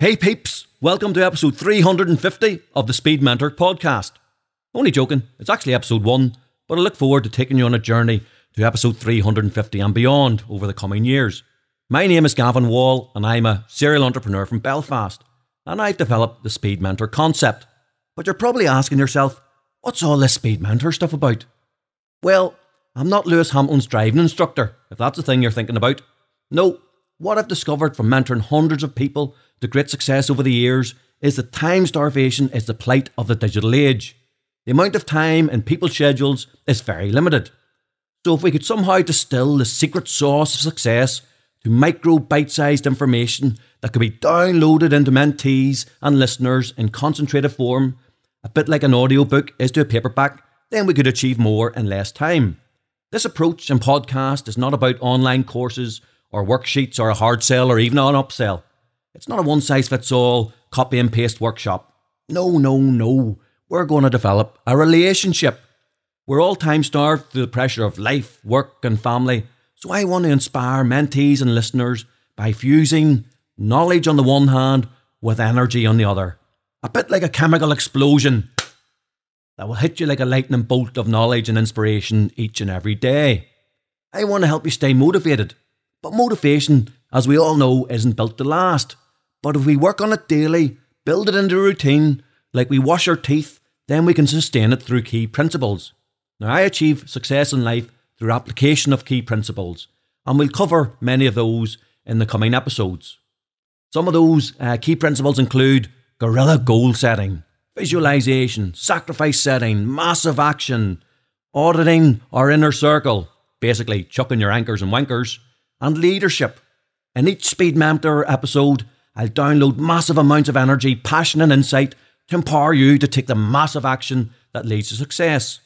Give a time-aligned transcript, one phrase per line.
[0.00, 4.12] Hey peeps, welcome to episode 350 of the Speed Mentor podcast.
[4.74, 6.34] Only joking, it's actually episode 1,
[6.66, 8.22] but I look forward to taking you on a journey
[8.56, 11.44] to episode 350 and beyond over the coming years.
[11.88, 15.22] My name is Gavan Wall, and I'm a serial entrepreneur from Belfast,
[15.66, 17.66] and I've developed the Speed Mentor concept.
[18.14, 19.42] But you're probably asking yourself,
[19.82, 21.44] what's all this Speed Mentor stuff about?
[22.22, 22.54] Well,
[22.94, 26.00] I'm not Lewis Hamilton's driving instructor, if that's the thing you're thinking about.
[26.50, 26.80] No,
[27.18, 31.36] what I've discovered from mentoring hundreds of people to great success over the years is
[31.36, 34.16] that time starvation is the plight of the digital age.
[34.64, 37.50] The amount of time in people's schedules is very limited.
[38.24, 41.22] So, if we could somehow distill the secret sauce of success
[41.66, 47.50] to micro bite sized information that could be downloaded into mentees and listeners in concentrated
[47.50, 47.98] form,
[48.44, 51.88] a bit like an audiobook is to a paperback, then we could achieve more in
[51.88, 52.60] less time.
[53.10, 57.68] This approach and podcast is not about online courses or worksheets or a hard sell
[57.68, 58.62] or even an upsell.
[59.12, 61.92] It's not a one size fits all copy and paste workshop.
[62.28, 63.40] No, no, no.
[63.68, 65.58] We're going to develop a relationship.
[66.28, 69.48] We're all time starved through the pressure of life, work, and family.
[69.78, 73.26] So I want to inspire mentees and listeners by fusing
[73.58, 74.88] knowledge on the one hand
[75.20, 76.38] with energy on the other.
[76.82, 78.48] A bit like a chemical explosion
[79.58, 82.94] that will hit you like a lightning bolt of knowledge and inspiration each and every
[82.94, 83.48] day.
[84.14, 85.54] I want to help you stay motivated.
[86.02, 88.96] But motivation, as we all know, isn't built to last.
[89.42, 92.22] But if we work on it daily, build it into a routine,
[92.54, 95.92] like we wash our teeth, then we can sustain it through key principles.
[96.40, 99.88] Now, I achieve success in life through application of key principles,
[100.24, 103.18] and we'll cover many of those in the coming episodes.
[103.92, 107.42] Some of those uh, key principles include gorilla goal setting,
[107.76, 111.02] visualization, sacrifice setting, massive action,
[111.54, 113.28] auditing our inner circle,
[113.60, 115.38] basically chucking your anchors and wankers,
[115.80, 116.60] and leadership.
[117.14, 118.84] In each Speed Mentor episode,
[119.14, 121.94] I'll download massive amounts of energy, passion, and insight
[122.28, 125.60] to empower you to take the massive action that leads to success.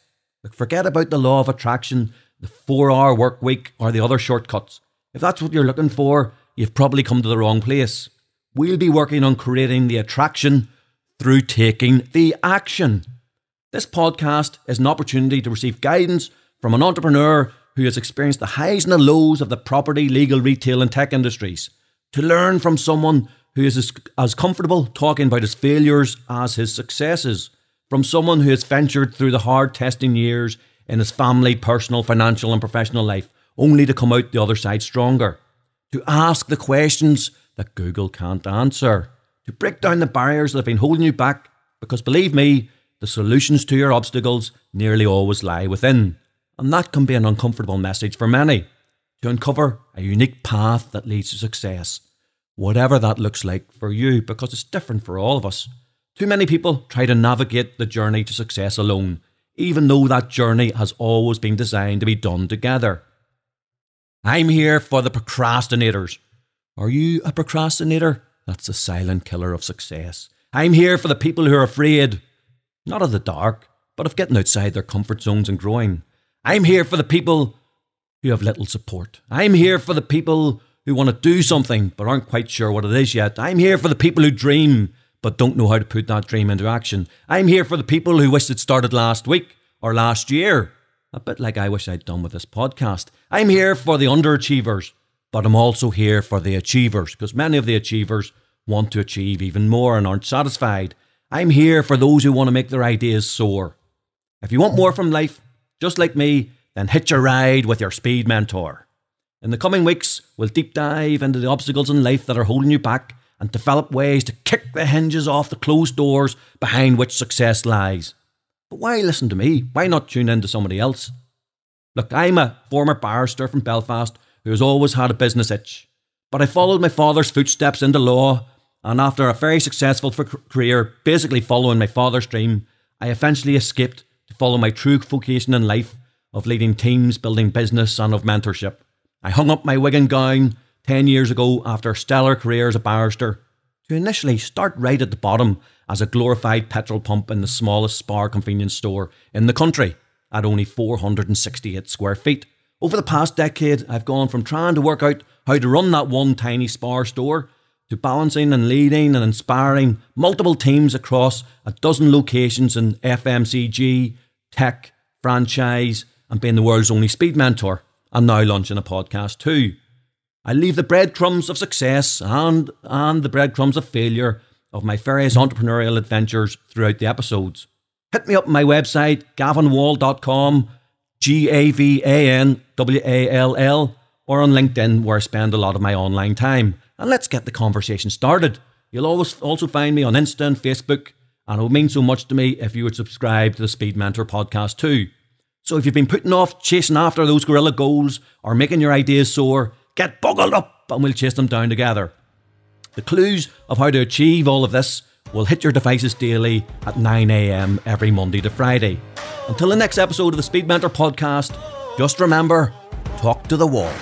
[0.45, 4.19] Look, forget about the law of attraction the four hour work week, or the other
[4.19, 4.81] shortcuts.
[5.13, 8.09] If that's what you're looking for, you've probably come to the wrong place.
[8.55, 10.69] We'll be working on creating the attraction
[11.19, 13.05] through taking the action.
[13.73, 16.31] This podcast is an opportunity to receive guidance
[16.61, 20.41] from an entrepreneur who has experienced the highs and the lows of the property, legal,
[20.41, 21.71] retail, and tech industries.
[22.13, 26.75] To learn from someone who is as, as comfortable talking about his failures as his
[26.75, 27.51] successes.
[27.89, 30.57] From someone who has ventured through the hard testing years
[30.91, 34.83] in his family, personal, financial, and professional life, only to come out the other side
[34.83, 35.39] stronger.
[35.93, 39.11] To ask the questions that Google can't answer.
[39.47, 41.49] To break down the barriers that have been holding you back,
[41.81, 46.17] because believe me, the solutions to your obstacles nearly always lie within.
[46.59, 48.67] And that can be an uncomfortable message for many.
[49.23, 52.01] To uncover a unique path that leads to success,
[52.57, 55.69] whatever that looks like for you, because it's different for all of us.
[56.17, 59.21] Too many people try to navigate the journey to success alone
[59.57, 63.03] even though that journey has always been designed to be done together.
[64.25, 66.19] I'm here for the procrastinators.
[66.77, 68.23] Are you a procrastinator?
[68.47, 70.29] That's the silent killer of success.
[70.53, 72.21] I'm here for the people who are afraid,
[72.85, 76.03] not of the dark, but of getting outside their comfort zones and growing.
[76.45, 77.57] I'm here for the people
[78.23, 79.21] who have little support.
[79.31, 82.85] I'm here for the people who want to do something but aren't quite sure what
[82.85, 83.39] it is yet.
[83.39, 86.51] I'm here for the people who dream but don't know how to put that dream
[86.51, 87.07] into action.
[87.29, 90.73] I'm here for the people who wish it started last week or last year.
[91.13, 93.07] A bit like I wish I'd done with this podcast.
[93.31, 94.93] I'm here for the underachievers,
[95.33, 98.33] but I'm also here for the achievers because many of the achievers
[98.67, 100.95] want to achieve even more and aren't satisfied.
[101.31, 103.77] I'm here for those who want to make their ideas soar.
[104.43, 105.41] If you want more from life,
[105.81, 108.87] just like me, then hitch a ride with your speed mentor.
[109.43, 112.71] In the coming weeks, we'll deep dive into the obstacles in life that are holding
[112.71, 117.17] you back and develop ways to kick the hinges off the closed doors behind which
[117.17, 118.15] success lies.
[118.69, 119.65] But why listen to me?
[119.73, 121.11] Why not tune in to somebody else?
[121.97, 125.89] Look, I'm a former barrister from Belfast who has always had a business itch.
[126.31, 128.47] But I followed my father's footsteps into law,
[128.85, 132.67] and after a very successful career, basically following my father's dream,
[133.01, 135.97] I eventually escaped to follow my true vocation in life
[136.33, 138.77] of leading teams, building business, and of mentorship.
[139.23, 140.57] I hung up my wig and gown
[140.91, 143.41] 10 years ago after a stellar career as a barrister
[143.89, 147.97] to initially start right at the bottom as a glorified petrol pump in the smallest
[147.97, 149.95] Spar convenience store in the country
[150.33, 152.45] at only 468 square feet.
[152.81, 156.09] Over the past decade, I've gone from trying to work out how to run that
[156.09, 157.49] one tiny Spar store
[157.89, 164.17] to balancing and leading and inspiring multiple teams across a dozen locations in FMCG,
[164.51, 164.91] tech,
[165.23, 169.75] franchise, and being the world's only speed mentor, and now launching a podcast too.
[170.45, 174.41] I leave the breadcrumbs of success and, and the breadcrumbs of failure
[174.73, 177.67] of my various entrepreneurial adventures throughout the episodes.
[178.13, 180.69] Hit me up on my website, gavanwall.com,
[181.21, 183.97] G A V A N W A L L,
[184.27, 186.81] or on LinkedIn, where I spend a lot of my online time.
[186.99, 188.59] And let's get the conversation started.
[188.91, 191.13] You'll always also find me on Insta and Facebook,
[191.47, 193.97] and it would mean so much to me if you would subscribe to the Speed
[193.97, 195.09] Mentor podcast too.
[195.63, 199.33] So if you've been putting off chasing after those gorilla goals or making your ideas
[199.33, 202.11] soar, Get boggled up and we'll chase them down together.
[202.95, 205.03] The clues of how to achieve all of this
[205.35, 208.99] will hit your devices daily at 9am every Monday to Friday.
[209.47, 211.55] Until the next episode of the Speed Mentor podcast,
[211.99, 212.73] just remember
[213.19, 213.93] talk to the wall.